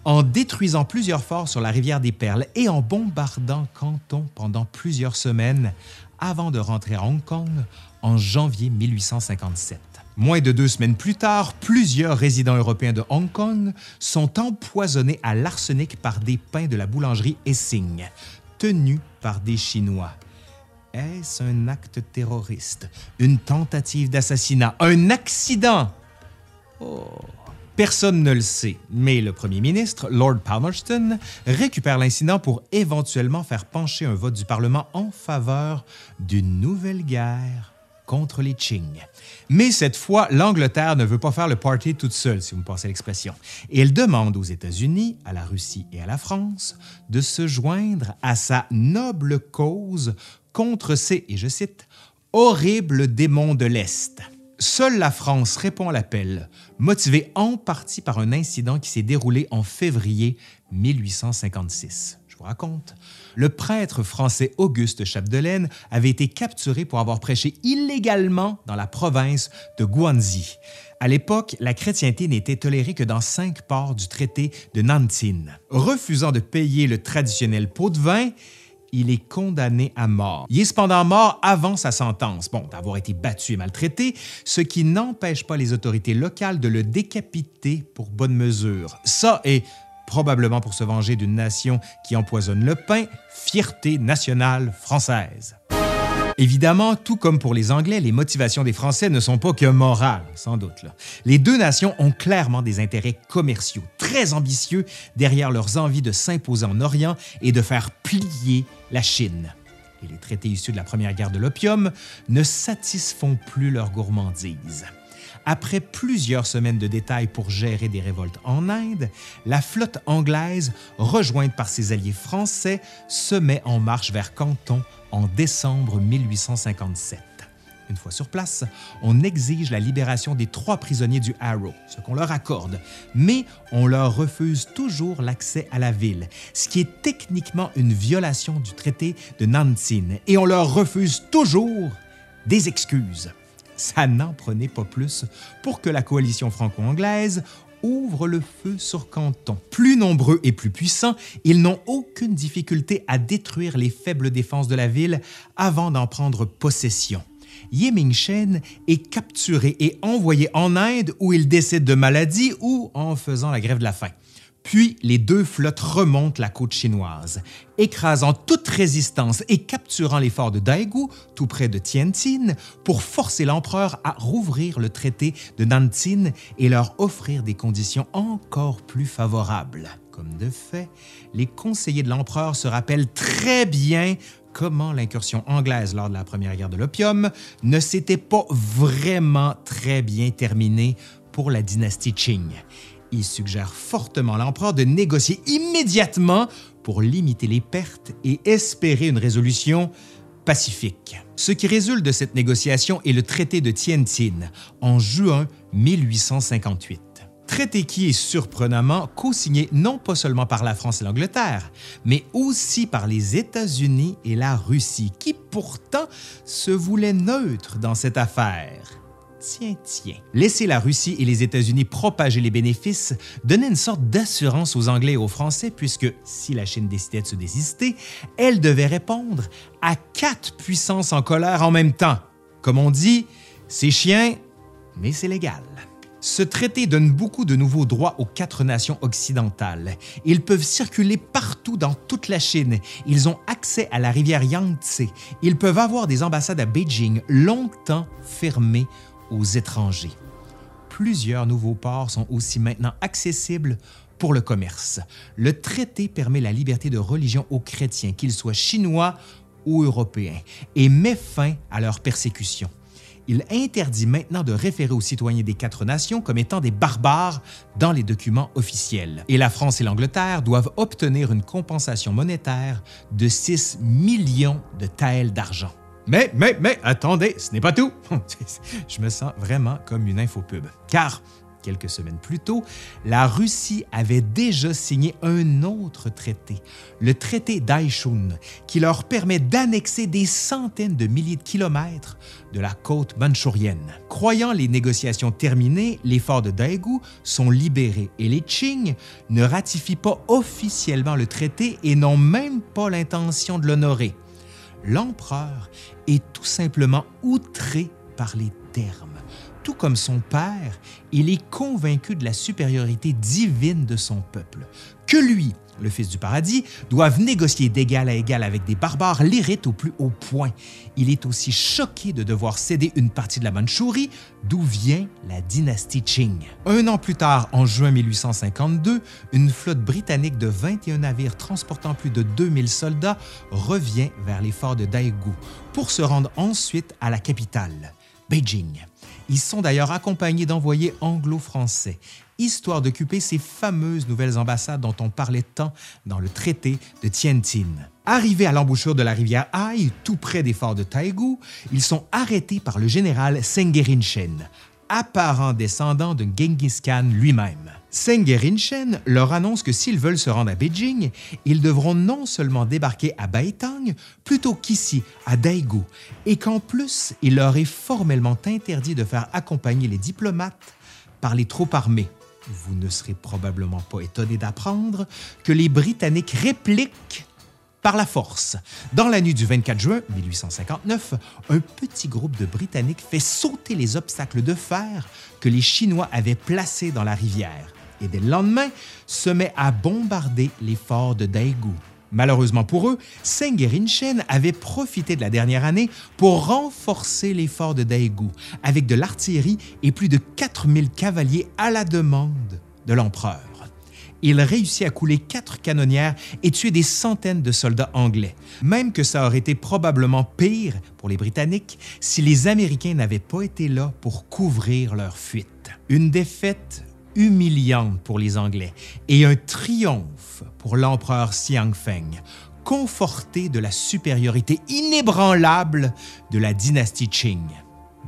en 0.05 0.23
détruisant 0.23 0.85
plusieurs 0.85 1.23
forts 1.23 1.47
sur 1.47 1.61
la 1.61 1.69
rivière 1.69 1.99
des 1.99 2.11
Perles 2.11 2.47
et 2.55 2.69
en 2.69 2.81
bombardant 2.81 3.67
Canton 3.73 4.25
pendant 4.35 4.65
plusieurs 4.65 5.15
semaines 5.15 5.73
avant 6.19 6.51
de 6.51 6.59
rentrer 6.59 6.95
à 6.95 7.03
Hong 7.03 7.23
Kong 7.23 7.49
en 8.01 8.17
janvier 8.17 8.69
1857. 8.69 9.79
Moins 10.17 10.41
de 10.41 10.51
deux 10.51 10.67
semaines 10.67 10.95
plus 10.95 11.15
tard, 11.15 11.53
plusieurs 11.53 12.17
résidents 12.17 12.55
européens 12.55 12.93
de 12.93 13.03
Hong 13.09 13.31
Kong 13.31 13.73
sont 13.99 14.39
empoisonnés 14.39 15.19
à 15.23 15.35
l'arsenic 15.35 15.97
par 16.01 16.19
des 16.19 16.37
pains 16.37 16.67
de 16.67 16.75
la 16.75 16.85
boulangerie 16.85 17.37
Essing, 17.45 18.03
tenus 18.57 18.99
par 19.21 19.39
des 19.39 19.57
Chinois. 19.57 20.11
Est-ce 20.93 21.43
un 21.43 21.69
acte 21.69 22.01
terroriste, 22.11 22.89
une 23.17 23.37
tentative 23.37 24.09
d'assassinat, 24.09 24.75
un 24.79 25.09
accident? 25.09 25.89
Oh. 26.81 27.07
Personne 27.81 28.21
ne 28.21 28.31
le 28.31 28.41
sait, 28.41 28.77
mais 28.91 29.21
le 29.21 29.33
premier 29.33 29.59
ministre, 29.59 30.07
Lord 30.11 30.41
Palmerston, 30.43 31.17
récupère 31.47 31.97
l'incident 31.97 32.37
pour 32.37 32.61
éventuellement 32.71 33.43
faire 33.43 33.65
pencher 33.65 34.05
un 34.05 34.13
vote 34.13 34.35
du 34.35 34.45
Parlement 34.45 34.85
en 34.93 35.09
faveur 35.09 35.83
d'une 36.19 36.59
nouvelle 36.59 37.03
guerre 37.03 37.73
contre 38.05 38.43
les 38.43 38.53
Qing. 38.53 38.85
Mais 39.49 39.71
cette 39.71 39.95
fois, 39.95 40.27
l'Angleterre 40.29 40.95
ne 40.95 41.05
veut 41.05 41.17
pas 41.17 41.31
faire 41.31 41.47
le 41.47 41.55
party 41.55 41.95
toute 41.95 42.13
seule, 42.13 42.43
si 42.43 42.51
vous 42.51 42.59
me 42.59 42.65
passez 42.65 42.87
l'expression. 42.87 43.33
Et 43.71 43.81
elle 43.81 43.93
demande 43.93 44.37
aux 44.37 44.43
États-Unis, 44.43 45.17
à 45.25 45.33
la 45.33 45.43
Russie 45.43 45.87
et 45.91 46.03
à 46.03 46.05
la 46.05 46.19
France 46.19 46.77
de 47.09 47.19
se 47.19 47.47
joindre 47.47 48.13
à 48.21 48.35
sa 48.35 48.67
noble 48.69 49.39
cause 49.39 50.13
contre 50.53 50.93
ces, 50.93 51.25
et 51.27 51.35
je 51.35 51.47
cite, 51.47 51.87
horribles 52.31 53.07
démons 53.07 53.55
de 53.55 53.65
l'Est. 53.65 54.21
Seule 54.61 54.99
la 54.99 55.09
France 55.09 55.57
répond 55.57 55.89
à 55.89 55.91
l'appel, 55.91 56.47
motivée 56.77 57.31
en 57.33 57.57
partie 57.57 57.99
par 57.99 58.19
un 58.19 58.31
incident 58.31 58.77
qui 58.77 58.91
s'est 58.91 59.01
déroulé 59.01 59.47
en 59.49 59.63
février 59.63 60.37
1856. 60.71 62.19
Je 62.27 62.37
vous 62.37 62.43
raconte. 62.43 62.93
Le 63.33 63.49
prêtre 63.49 64.03
français 64.03 64.51
Auguste 64.59 65.03
Chapdelaine 65.03 65.67
avait 65.89 66.11
été 66.11 66.27
capturé 66.27 66.85
pour 66.85 66.99
avoir 66.99 67.19
prêché 67.19 67.55
illégalement 67.63 68.59
dans 68.67 68.75
la 68.75 68.85
province 68.85 69.49
de 69.79 69.83
Guangxi. 69.83 70.57
À 70.99 71.07
l'époque, 71.07 71.55
la 71.59 71.73
chrétienté 71.73 72.27
n'était 72.27 72.57
tolérée 72.57 72.93
que 72.93 73.03
dans 73.03 73.19
cinq 73.19 73.63
ports 73.63 73.95
du 73.95 74.07
traité 74.07 74.51
de 74.75 74.83
Nantin. 74.83 75.45
Refusant 75.71 76.31
de 76.31 76.39
payer 76.39 76.85
le 76.85 77.01
traditionnel 77.01 77.67
pot 77.67 77.89
de 77.89 77.97
vin, 77.97 78.29
il 78.91 79.09
est 79.09 79.27
condamné 79.27 79.91
à 79.95 80.07
mort. 80.07 80.45
Il 80.49 80.59
est 80.59 80.65
cependant 80.65 81.03
mort 81.05 81.39
avant 81.41 81.75
sa 81.75 81.91
sentence, 81.91 82.49
bon, 82.49 82.67
d'avoir 82.71 82.97
été 82.97 83.13
battu 83.13 83.53
et 83.53 83.57
maltraité, 83.57 84.15
ce 84.45 84.61
qui 84.61 84.83
n'empêche 84.83 85.45
pas 85.45 85.57
les 85.57 85.73
autorités 85.73 86.13
locales 86.13 86.59
de 86.59 86.67
le 86.67 86.83
décapiter 86.83 87.83
pour 87.95 88.09
bonne 88.09 88.35
mesure. 88.35 88.97
Ça 89.03 89.41
est 89.43 89.65
probablement 90.07 90.59
pour 90.59 90.73
se 90.73 90.83
venger 90.83 91.15
d'une 91.15 91.35
nation 91.35 91.79
qui 92.05 92.15
empoisonne 92.15 92.65
le 92.65 92.75
pain, 92.75 93.05
fierté 93.29 93.97
nationale 93.97 94.73
française. 94.77 95.55
Évidemment, 96.41 96.95
tout 96.95 97.17
comme 97.17 97.37
pour 97.37 97.53
les 97.53 97.71
Anglais, 97.71 97.99
les 97.99 98.11
motivations 98.11 98.63
des 98.63 98.73
Français 98.73 99.09
ne 99.09 99.19
sont 99.19 99.37
pas 99.37 99.53
que 99.53 99.67
morales, 99.67 100.25
sans 100.33 100.57
doute. 100.57 100.85
Les 101.23 101.37
deux 101.37 101.55
nations 101.55 101.93
ont 101.99 102.09
clairement 102.09 102.63
des 102.63 102.79
intérêts 102.79 103.15
commerciaux 103.29 103.83
très 103.99 104.33
ambitieux 104.33 104.87
derrière 105.15 105.51
leurs 105.51 105.77
envies 105.77 106.01
de 106.01 106.11
s'imposer 106.11 106.65
en 106.65 106.81
Orient 106.81 107.15
et 107.43 107.51
de 107.51 107.61
faire 107.61 107.91
plier 107.91 108.65
la 108.91 109.03
Chine. 109.03 109.53
Et 110.03 110.07
les 110.07 110.17
traités 110.17 110.49
issus 110.49 110.71
de 110.71 110.77
la 110.77 110.83
première 110.83 111.13
guerre 111.13 111.29
de 111.29 111.37
l'opium 111.37 111.91
ne 112.27 112.41
satisfont 112.41 113.37
plus 113.53 113.69
leurs 113.69 113.91
gourmandises. 113.91 114.87
Après 115.45 115.79
plusieurs 115.79 116.45
semaines 116.45 116.77
de 116.77 116.87
détails 116.87 117.27
pour 117.27 117.49
gérer 117.49 117.87
des 117.87 118.01
révoltes 118.01 118.39
en 118.43 118.69
Inde, 118.69 119.09
la 119.45 119.61
flotte 119.61 119.99
anglaise, 120.05 120.73
rejointe 120.97 121.55
par 121.55 121.69
ses 121.69 121.91
alliés 121.91 122.11
français, 122.11 122.81
se 123.07 123.35
met 123.35 123.61
en 123.65 123.79
marche 123.79 124.11
vers 124.11 124.33
Canton 124.33 124.83
en 125.11 125.27
décembre 125.27 125.99
1857. 125.99 127.19
Une 127.91 127.97
fois 127.97 128.11
sur 128.11 128.29
place, 128.29 128.63
on 129.01 129.19
exige 129.19 129.69
la 129.69 129.79
libération 129.79 130.33
des 130.33 130.47
trois 130.47 130.77
prisonniers 130.77 131.19
du 131.19 131.35
Harrow, 131.41 131.73
ce 131.89 131.99
qu'on 131.99 132.13
leur 132.13 132.31
accorde, 132.31 132.79
mais 133.13 133.45
on 133.73 133.85
leur 133.85 134.15
refuse 134.15 134.69
toujours 134.73 135.21
l'accès 135.21 135.67
à 135.71 135.79
la 135.79 135.91
ville, 135.91 136.29
ce 136.53 136.69
qui 136.69 136.79
est 136.79 137.01
techniquement 137.01 137.69
une 137.75 137.91
violation 137.91 138.61
du 138.61 138.71
traité 138.71 139.13
de 139.39 139.45
Nantin, 139.45 140.15
et 140.25 140.37
on 140.37 140.45
leur 140.45 140.73
refuse 140.73 141.23
toujours 141.31 141.91
des 142.45 142.69
excuses. 142.69 143.33
Ça 143.81 144.05
n'en 144.05 144.31
prenait 144.31 144.67
pas 144.67 144.83
plus 144.83 145.25
pour 145.63 145.81
que 145.81 145.89
la 145.89 146.03
coalition 146.03 146.51
franco-anglaise 146.51 147.41
ouvre 147.81 148.27
le 148.27 148.39
feu 148.39 148.75
sur 148.77 149.09
Canton. 149.09 149.57
Plus 149.71 149.97
nombreux 149.97 150.39
et 150.43 150.51
plus 150.51 150.69
puissants, 150.69 151.15
ils 151.45 151.63
n'ont 151.63 151.79
aucune 151.87 152.35
difficulté 152.35 153.03
à 153.07 153.17
détruire 153.17 153.79
les 153.79 153.89
faibles 153.89 154.29
défenses 154.29 154.67
de 154.67 154.75
la 154.75 154.87
ville 154.87 155.19
avant 155.55 155.89
d'en 155.89 156.05
prendre 156.05 156.45
possession. 156.45 157.23
Ye 157.71 157.91
Shen 158.13 158.61
est 158.87 159.09
capturé 159.09 159.75
et 159.79 159.97
envoyé 160.03 160.47
en 160.53 160.75
Inde 160.75 161.15
où 161.19 161.33
il 161.33 161.47
décède 161.47 161.83
de 161.83 161.95
maladie 161.95 162.53
ou 162.59 162.91
en 162.93 163.15
faisant 163.15 163.49
la 163.49 163.61
grève 163.61 163.79
de 163.79 163.83
la 163.83 163.93
faim. 163.93 164.11
Puis 164.63 164.97
les 165.01 165.17
deux 165.17 165.43
flottes 165.43 165.79
remontent 165.79 166.41
la 166.41 166.49
côte 166.49 166.73
chinoise, 166.73 167.41
écrasant 167.77 168.33
toute 168.33 168.67
résistance 168.67 169.43
et 169.49 169.59
capturant 169.59 170.19
les 170.19 170.29
forts 170.29 170.51
de 170.51 170.59
Daegu, 170.59 171.07
tout 171.35 171.47
près 171.47 171.67
de 171.67 171.79
Tianjin, 171.79 172.53
pour 172.83 173.01
forcer 173.01 173.45
l'empereur 173.45 173.99
à 174.03 174.11
rouvrir 174.11 174.79
le 174.79 174.89
traité 174.89 175.33
de 175.57 175.65
Nantin 175.65 176.31
et 176.57 176.69
leur 176.69 176.93
offrir 176.99 177.43
des 177.43 177.55
conditions 177.55 178.07
encore 178.13 178.81
plus 178.81 179.05
favorables. 179.05 179.89
Comme 180.11 180.37
de 180.37 180.49
fait, 180.49 180.89
les 181.33 181.47
conseillers 181.47 182.03
de 182.03 182.09
l'empereur 182.09 182.55
se 182.55 182.67
rappellent 182.67 183.07
très 183.07 183.65
bien 183.65 184.15
comment 184.53 184.93
l'incursion 184.93 185.43
anglaise 185.47 185.95
lors 185.95 186.09
de 186.09 186.13
la 186.13 186.23
première 186.23 186.55
guerre 186.55 186.69
de 186.69 186.77
l'opium 186.77 187.31
ne 187.63 187.79
s'était 187.79 188.17
pas 188.17 188.45
vraiment 188.49 189.55
très 189.65 190.01
bien 190.01 190.29
terminée 190.29 190.97
pour 191.31 191.49
la 191.49 191.61
dynastie 191.61 192.13
Qing. 192.13 192.51
Il 193.11 193.25
suggère 193.25 193.73
fortement 193.73 194.37
l'empereur 194.37 194.73
de 194.73 194.83
négocier 194.83 195.41
immédiatement 195.45 196.47
pour 196.83 197.01
limiter 197.01 197.47
les 197.47 197.61
pertes 197.61 198.13
et 198.23 198.39
espérer 198.45 199.07
une 199.07 199.17
résolution 199.17 199.91
pacifique. 200.45 201.17
Ce 201.35 201.51
qui 201.51 201.67
résulte 201.67 202.05
de 202.05 202.11
cette 202.11 202.35
négociation 202.35 203.01
est 203.05 203.11
le 203.11 203.23
traité 203.23 203.61
de 203.61 203.71
Tianjin 203.71 204.49
en 204.81 204.97
juin 204.99 205.47
1858. 205.73 207.01
Traité 207.47 207.83
qui 207.83 208.07
est 208.07 208.13
surprenamment 208.13 209.07
co-signé 209.07 209.67
non 209.73 209.97
pas 209.97 210.15
seulement 210.15 210.45
par 210.45 210.63
la 210.63 210.73
France 210.73 211.01
et 211.01 211.03
l'Angleterre, 211.03 211.69
mais 212.05 212.23
aussi 212.31 212.87
par 212.87 213.07
les 213.07 213.35
États-Unis 213.35 214.17
et 214.23 214.35
la 214.35 214.55
Russie, 214.55 215.11
qui 215.19 215.33
pourtant 215.33 216.07
se 216.45 216.71
voulaient 216.71 217.11
neutres 217.11 217.77
dans 217.77 217.95
cette 217.95 218.17
affaire 218.17 219.00
tiens, 219.41 219.75
tiens. 219.83 220.15
Laisser 220.33 220.67
la 220.67 220.79
Russie 220.79 221.15
et 221.19 221.25
les 221.25 221.43
États-Unis 221.43 221.83
propager 221.83 222.39
les 222.39 222.51
bénéfices 222.51 223.15
donnait 223.43 223.67
une 223.67 223.75
sorte 223.75 224.09
d'assurance 224.09 224.75
aux 224.75 224.87
Anglais 224.87 225.13
et 225.13 225.17
aux 225.17 225.27
Français, 225.27 225.71
puisque 225.71 226.13
si 226.23 226.53
la 226.53 226.65
Chine 226.65 226.87
décidait 226.87 227.21
de 227.21 227.27
se 227.27 227.35
désister, 227.35 227.95
elle 228.37 228.59
devait 228.59 228.85
répondre 228.85 229.43
à 229.81 229.95
quatre 229.95 230.55
puissances 230.55 231.11
en 231.11 231.21
colère 231.21 231.63
en 231.63 231.71
même 231.71 231.93
temps. 231.93 232.19
Comme 232.61 232.77
on 232.77 232.91
dit, 232.91 233.25
c'est 233.67 233.91
chien, 233.91 234.35
mais 235.01 235.11
c'est 235.11 235.27
légal. 235.27 235.63
Ce 236.23 236.43
traité 236.43 236.85
donne 236.85 237.09
beaucoup 237.09 237.45
de 237.45 237.55
nouveaux 237.55 237.87
droits 237.87 238.13
aux 238.19 238.25
quatre 238.25 238.63
nations 238.63 238.99
occidentales. 239.01 239.95
Ils 240.23 240.41
peuvent 240.41 240.61
circuler 240.61 241.17
partout 241.17 241.77
dans 241.77 241.95
toute 241.95 242.27
la 242.27 242.37
Chine. 242.37 242.77
Ils 243.07 243.27
ont 243.27 243.39
accès 243.47 243.89
à 243.91 243.97
la 243.97 244.11
rivière 244.11 244.43
Yangtze. 244.43 245.07
Ils 245.41 245.57
peuvent 245.57 245.79
avoir 245.79 246.05
des 246.05 246.21
ambassades 246.21 246.59
à 246.59 246.67
Beijing, 246.67 247.21
longtemps 247.27 248.05
fermées 248.21 248.85
aux 249.31 249.43
étrangers. 249.43 250.11
Plusieurs 250.89 251.47
nouveaux 251.47 251.73
ports 251.73 252.11
sont 252.11 252.27
aussi 252.29 252.59
maintenant 252.59 252.93
accessibles 253.01 253.77
pour 254.19 254.33
le 254.33 254.41
commerce. 254.41 254.99
Le 255.35 255.59
traité 255.59 256.07
permet 256.07 256.41
la 256.41 256.51
liberté 256.51 256.91
de 256.91 256.99
religion 256.99 257.47
aux 257.49 257.59
chrétiens, 257.59 258.11
qu'ils 258.11 258.33
soient 258.33 258.53
chinois 258.53 259.17
ou 259.65 259.83
européens, 259.83 260.39
et 260.75 260.89
met 260.89 261.15
fin 261.15 261.55
à 261.71 261.81
leur 261.81 262.01
persécution. 262.01 262.69
Il 263.27 263.43
interdit 263.49 264.07
maintenant 264.07 264.43
de 264.43 264.51
référer 264.51 264.93
aux 264.93 265.01
citoyens 265.01 265.43
des 265.43 265.53
quatre 265.53 265.85
nations 265.85 266.21
comme 266.21 266.37
étant 266.37 266.59
des 266.59 266.71
barbares 266.71 267.41
dans 267.79 267.91
les 267.91 268.03
documents 268.03 268.49
officiels. 268.55 269.23
Et 269.27 269.37
la 269.37 269.49
France 269.49 269.79
et 269.79 269.83
l'Angleterre 269.83 270.41
doivent 270.41 270.71
obtenir 270.77 271.31
une 271.31 271.43
compensation 271.43 272.13
monétaire 272.13 272.83
de 273.11 273.27
6 273.27 273.79
millions 273.81 274.61
de 274.79 274.87
taels 274.87 275.33
d'argent. 275.33 275.71
Mais, 276.11 276.29
mais, 276.35 276.57
mais, 276.59 276.77
attendez, 276.83 277.35
ce 277.37 277.53
n'est 277.53 277.61
pas 277.61 277.71
tout. 277.71 277.93
Je 278.89 278.99
me 278.99 279.07
sens 279.07 279.31
vraiment 279.37 279.77
comme 279.85 280.07
une 280.07 280.19
infopub. 280.19 280.65
Car, 280.89 281.21
quelques 281.63 281.89
semaines 281.89 282.17
plus 282.21 282.39
tôt, 282.39 282.65
la 283.05 283.27
Russie 283.27 283.85
avait 283.93 284.19
déjà 284.19 284.73
signé 284.73 285.15
un 285.21 285.63
autre 285.63 286.09
traité, 286.09 286.57
le 286.99 287.13
traité 287.13 287.61
d'Aishun, 287.61 288.27
qui 288.67 288.81
leur 288.81 289.05
permet 289.05 289.39
d'annexer 289.39 290.05
des 290.05 290.25
centaines 290.25 290.97
de 290.97 291.07
milliers 291.07 291.37
de 291.37 291.43
kilomètres 291.43 292.17
de 292.51 292.59
la 292.59 292.73
côte 292.73 293.15
manchourienne. 293.17 293.93
Croyant 294.09 294.51
les 294.51 294.67
négociations 294.67 295.31
terminées, 295.31 295.97
les 296.03 296.19
forts 296.19 296.41
de 296.41 296.51
Daegu 296.51 296.99
sont 297.23 297.49
libérés 297.49 298.09
et 298.19 298.27
les 298.27 298.41
Qing 298.41 298.95
ne 299.29 299.43
ratifient 299.43 299.95
pas 299.95 300.21
officiellement 300.27 301.15
le 301.15 301.25
traité 301.25 301.79
et 301.83 301.95
n'ont 301.95 302.17
même 302.17 302.59
pas 302.59 302.89
l'intention 302.89 303.59
de 303.59 303.67
l'honorer 303.67 304.13
l'empereur 304.83 305.69
est 306.07 306.23
tout 306.33 306.43
simplement 306.43 307.05
outré 307.23 307.89
par 308.17 308.35
les 308.35 308.51
termes. 308.71 309.19
Tout 309.63 309.73
comme 309.73 309.95
son 309.95 310.19
père, 310.19 310.79
il 311.11 311.29
est 311.29 311.49
convaincu 311.49 312.15
de 312.15 312.25
la 312.25 312.33
supériorité 312.33 313.13
divine 313.13 313.85
de 313.85 313.95
son 313.95 314.21
peuple, 314.31 314.65
que 315.11 315.17
lui, 315.17 315.51
le 315.81 315.89
Fils 315.89 316.07
du 316.07 316.17
paradis, 316.17 316.63
doivent 316.89 317.19
négocier 317.19 317.67
d'égal 317.67 318.07
à 318.07 318.13
égal 318.13 318.43
avec 318.43 318.63
des 318.63 318.75
barbares 318.75 319.23
l'irrite 319.23 319.67
au 319.67 319.73
plus 319.73 319.91
haut 319.99 320.13
point. 320.29 320.53
Il 320.95 321.09
est 321.09 321.25
aussi 321.25 321.51
choqué 321.51 322.13
de 322.13 322.23
devoir 322.23 322.57
céder 322.57 322.93
une 322.95 323.09
partie 323.09 323.41
de 323.41 323.43
la 323.43 323.51
Mandchourie, 323.51 324.09
d'où 324.47 324.61
vient 324.61 325.09
la 325.27 325.41
dynastie 325.41 326.01
Qing. 326.01 326.39
Un 326.65 326.87
an 326.87 326.97
plus 326.97 327.15
tard, 327.15 327.49
en 327.51 327.65
juin 327.65 327.91
1852, 327.91 329.01
une 329.33 329.49
flotte 329.49 329.81
britannique 329.81 330.37
de 330.37 330.47
21 330.47 330.99
navires 330.99 331.35
transportant 331.35 331.93
plus 331.93 332.09
de 332.09 332.23
2000 332.23 332.69
soldats 332.69 333.17
revient 333.51 334.11
vers 334.25 334.41
les 334.41 334.51
forts 334.51 334.77
de 334.77 334.85
Daegu 334.85 335.31
pour 335.73 335.91
se 335.91 336.01
rendre 336.01 336.31
ensuite 336.37 336.95
à 337.01 337.09
la 337.09 337.19
capitale, 337.19 337.93
Beijing. 338.29 338.90
Ils 339.31 339.39
sont 339.39 339.61
d'ailleurs 339.61 339.91
accompagnés 339.91 340.45
d'envoyés 340.45 340.93
anglo-français 340.99 341.97
histoire 342.37 342.81
d'occuper 342.81 343.19
ces 343.19 343.37
fameuses 343.37 344.07
nouvelles 344.07 344.37
ambassades 344.37 344.81
dont 344.81 344.95
on 344.99 345.09
parlait 345.09 345.43
tant 345.43 345.73
dans 346.05 346.19
le 346.19 346.27
traité 346.27 346.79
de 347.03 347.07
Tianjin. 347.07 347.67
Arrivés 348.05 348.47
à 348.47 348.51
l'embouchure 348.51 348.95
de 348.95 349.03
la 349.03 349.13
rivière 349.13 349.47
Hai, 349.53 349.91
tout 350.03 350.17
près 350.17 350.43
des 350.43 350.53
forts 350.53 350.75
de 350.75 350.83
Taegu, 350.83 351.37
ils 351.71 351.83
sont 351.83 352.05
arrêtés 352.11 352.59
par 352.59 352.79
le 352.79 352.87
général 352.87 353.43
Sengerin 353.43 354.01
Shen, 354.01 354.49
apparent 354.89 355.53
descendant 355.53 356.15
de 356.15 356.23
Genghis 356.23 356.79
Khan 356.83 357.05
lui-même. 357.11 357.80
Seng 357.93 358.23
Rinchen 358.25 359.01
leur 359.05 359.33
annonce 359.33 359.63
que 359.63 359.73
s'ils 359.73 359.99
veulent 359.99 360.17
se 360.17 360.29
rendre 360.29 360.49
à 360.49 360.55
Beijing, 360.55 361.11
ils 361.43 361.59
devront 361.59 361.93
non 361.93 362.25
seulement 362.25 362.65
débarquer 362.65 363.13
à 363.17 363.27
Baitang 363.27 363.93
plutôt 364.23 364.55
qu'ici, 364.55 365.03
à 365.25 365.35
Daegu, 365.35 365.81
et 366.25 366.37
qu'en 366.37 366.61
plus, 366.61 367.13
il 367.21 367.35
leur 367.35 367.57
est 367.57 367.65
formellement 367.65 368.37
interdit 368.45 368.95
de 368.95 369.03
faire 369.03 369.27
accompagner 369.33 369.89
les 369.89 369.97
diplomates 369.97 370.73
par 371.19 371.35
les 371.35 371.43
troupes 371.43 371.73
armées. 371.73 372.07
Vous 372.47 372.75
ne 372.75 372.87
serez 372.87 373.13
probablement 373.13 373.81
pas 373.81 373.99
étonné 373.99 374.37
d'apprendre 374.37 375.05
que 375.43 375.51
les 375.51 375.67
Britanniques 375.67 376.31
répliquent 376.31 377.25
par 377.81 377.97
la 377.97 378.05
force. 378.05 378.55
Dans 378.93 379.09
la 379.09 379.19
nuit 379.19 379.33
du 379.33 379.45
24 379.45 379.79
juin 379.79 380.01
1859, 380.15 381.15
un 381.49 381.59
petit 381.59 382.07
groupe 382.07 382.37
de 382.37 382.45
Britanniques 382.45 383.01
fait 383.01 383.19
sauter 383.19 383.75
les 383.75 383.97
obstacles 383.97 384.41
de 384.41 384.53
fer 384.53 385.09
que 385.41 385.49
les 385.49 385.61
Chinois 385.61 386.07
avaient 386.13 386.35
placés 386.35 386.91
dans 386.91 387.03
la 387.03 387.15
rivière 387.15 387.73
et 388.01 388.07
dès 388.07 388.19
le 388.19 388.27
lendemain 388.27 388.69
se 389.07 389.29
met 389.29 389.53
à 389.55 389.71
bombarder 389.71 390.49
les 390.61 390.75
forts 390.75 391.15
de 391.15 391.25
Daegu. 391.25 391.73
Malheureusement 392.11 392.65
pour 392.65 392.89
eux, 392.89 392.97
Seng 393.23 393.65
Rinchen 393.65 394.23
avait 394.27 394.51
profité 394.51 395.15
de 395.15 395.21
la 395.21 395.29
dernière 395.29 395.63
année 395.63 395.89
pour 396.17 396.47
renforcer 396.47 397.33
les 397.33 397.47
forts 397.47 397.75
de 397.75 397.83
Daegu 397.83 398.27
avec 398.63 398.85
de 398.85 398.95
l'artillerie 398.95 399.57
et 399.81 399.91
plus 399.91 400.09
de 400.09 400.17
4000 400.17 400.89
cavaliers 400.89 401.47
à 401.57 401.71
la 401.71 401.85
demande 401.85 402.59
de 402.85 402.93
l'empereur. 402.93 403.39
Il 404.21 404.39
réussit 404.39 404.85
à 404.85 404.91
couler 404.91 405.17
quatre 405.17 405.61
canonnières 405.61 406.15
et 406.43 406.51
tuer 406.51 406.69
des 406.69 406.83
centaines 406.83 407.41
de 407.41 407.51
soldats 407.51 407.89
anglais, 407.93 408.35
même 408.61 408.91
que 408.91 409.03
ça 409.03 409.25
aurait 409.25 409.39
été 409.39 409.55
probablement 409.55 410.23
pire 410.23 410.75
pour 410.97 411.09
les 411.09 411.17
Britanniques 411.17 411.79
si 411.99 412.21
les 412.21 412.47
Américains 412.47 412.93
n'avaient 412.93 413.19
pas 413.19 413.41
été 413.41 413.67
là 413.67 413.91
pour 414.01 414.29
couvrir 414.29 414.95
leur 414.95 415.17
fuite. 415.17 415.71
Une 415.89 416.11
défaite 416.11 416.83
humiliante 417.15 417.99
pour 418.01 418.19
les 418.19 418.37
Anglais 418.37 418.73
et 419.07 419.25
un 419.25 419.35
triomphe 419.35 420.43
pour 420.57 420.77
l'empereur 420.77 421.31
Xiang 421.31 421.73
Feng, 421.73 422.21
conforté 422.63 423.49
de 423.49 423.59
la 423.59 423.71
supériorité 423.71 424.59
inébranlable 424.69 425.93
de 426.31 426.39
la 426.39 426.53
dynastie 426.53 427.09
Qing. 427.09 427.47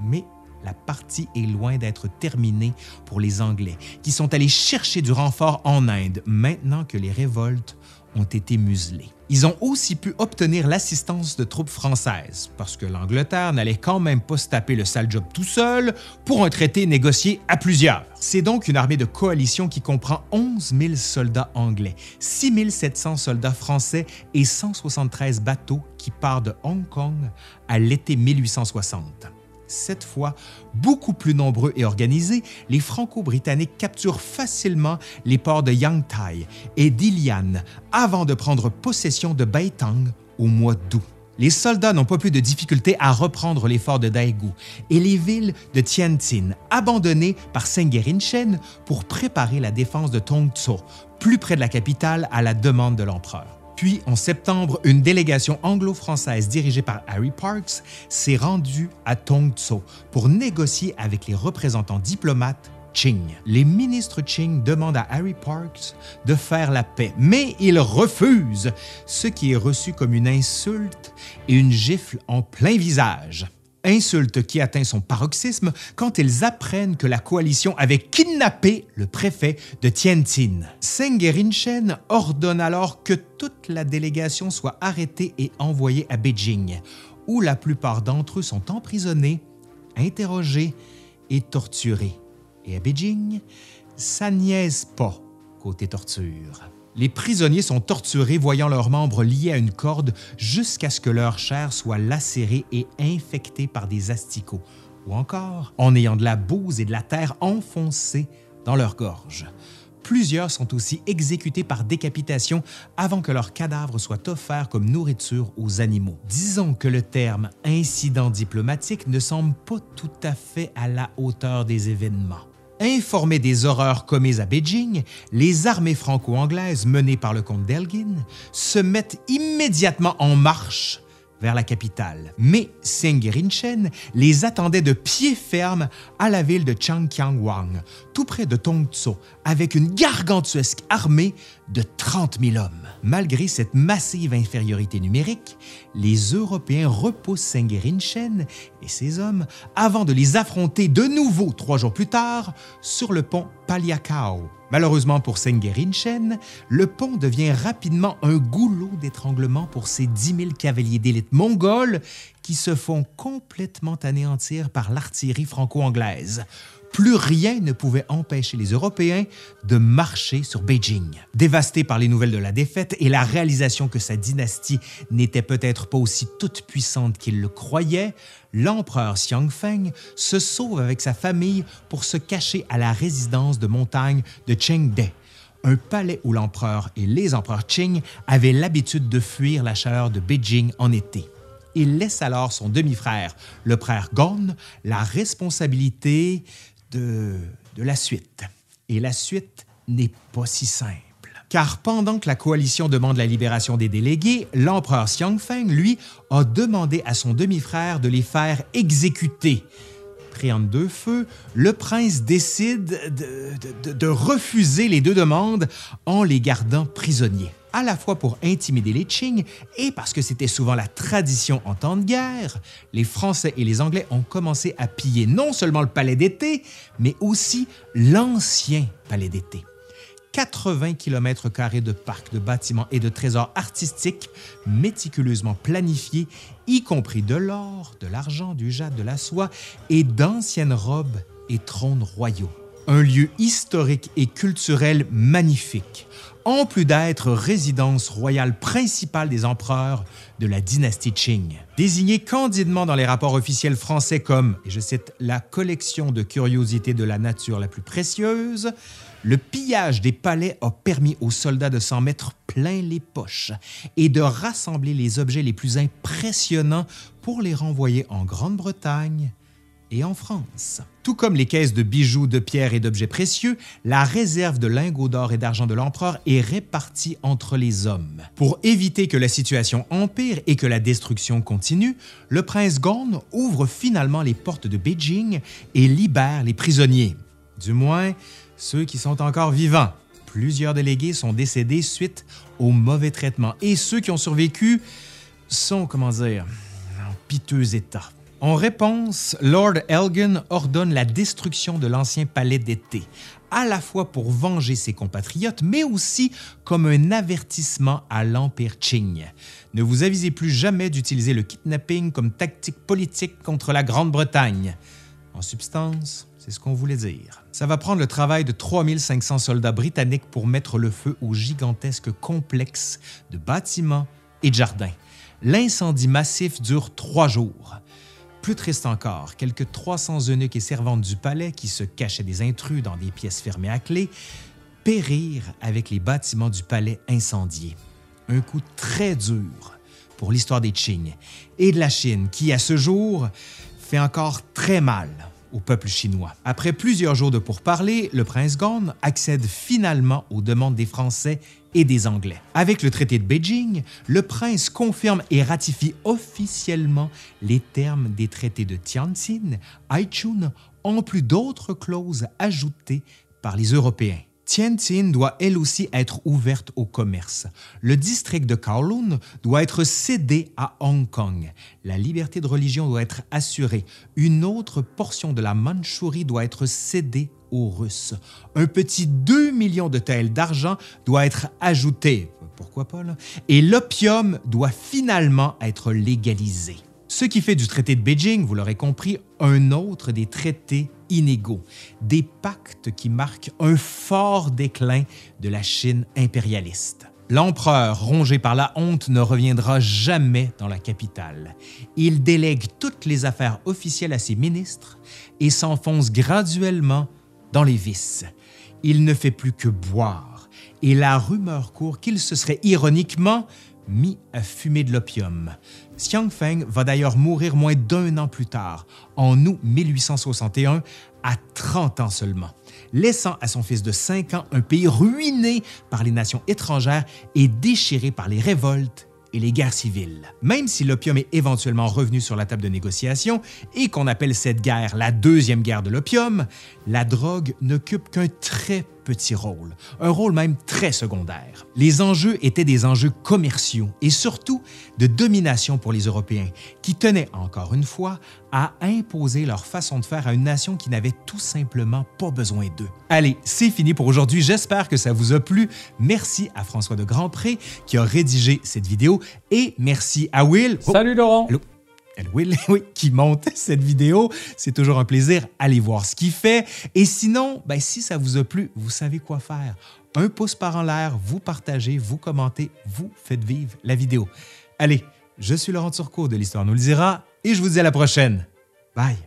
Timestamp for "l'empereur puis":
53.04-54.02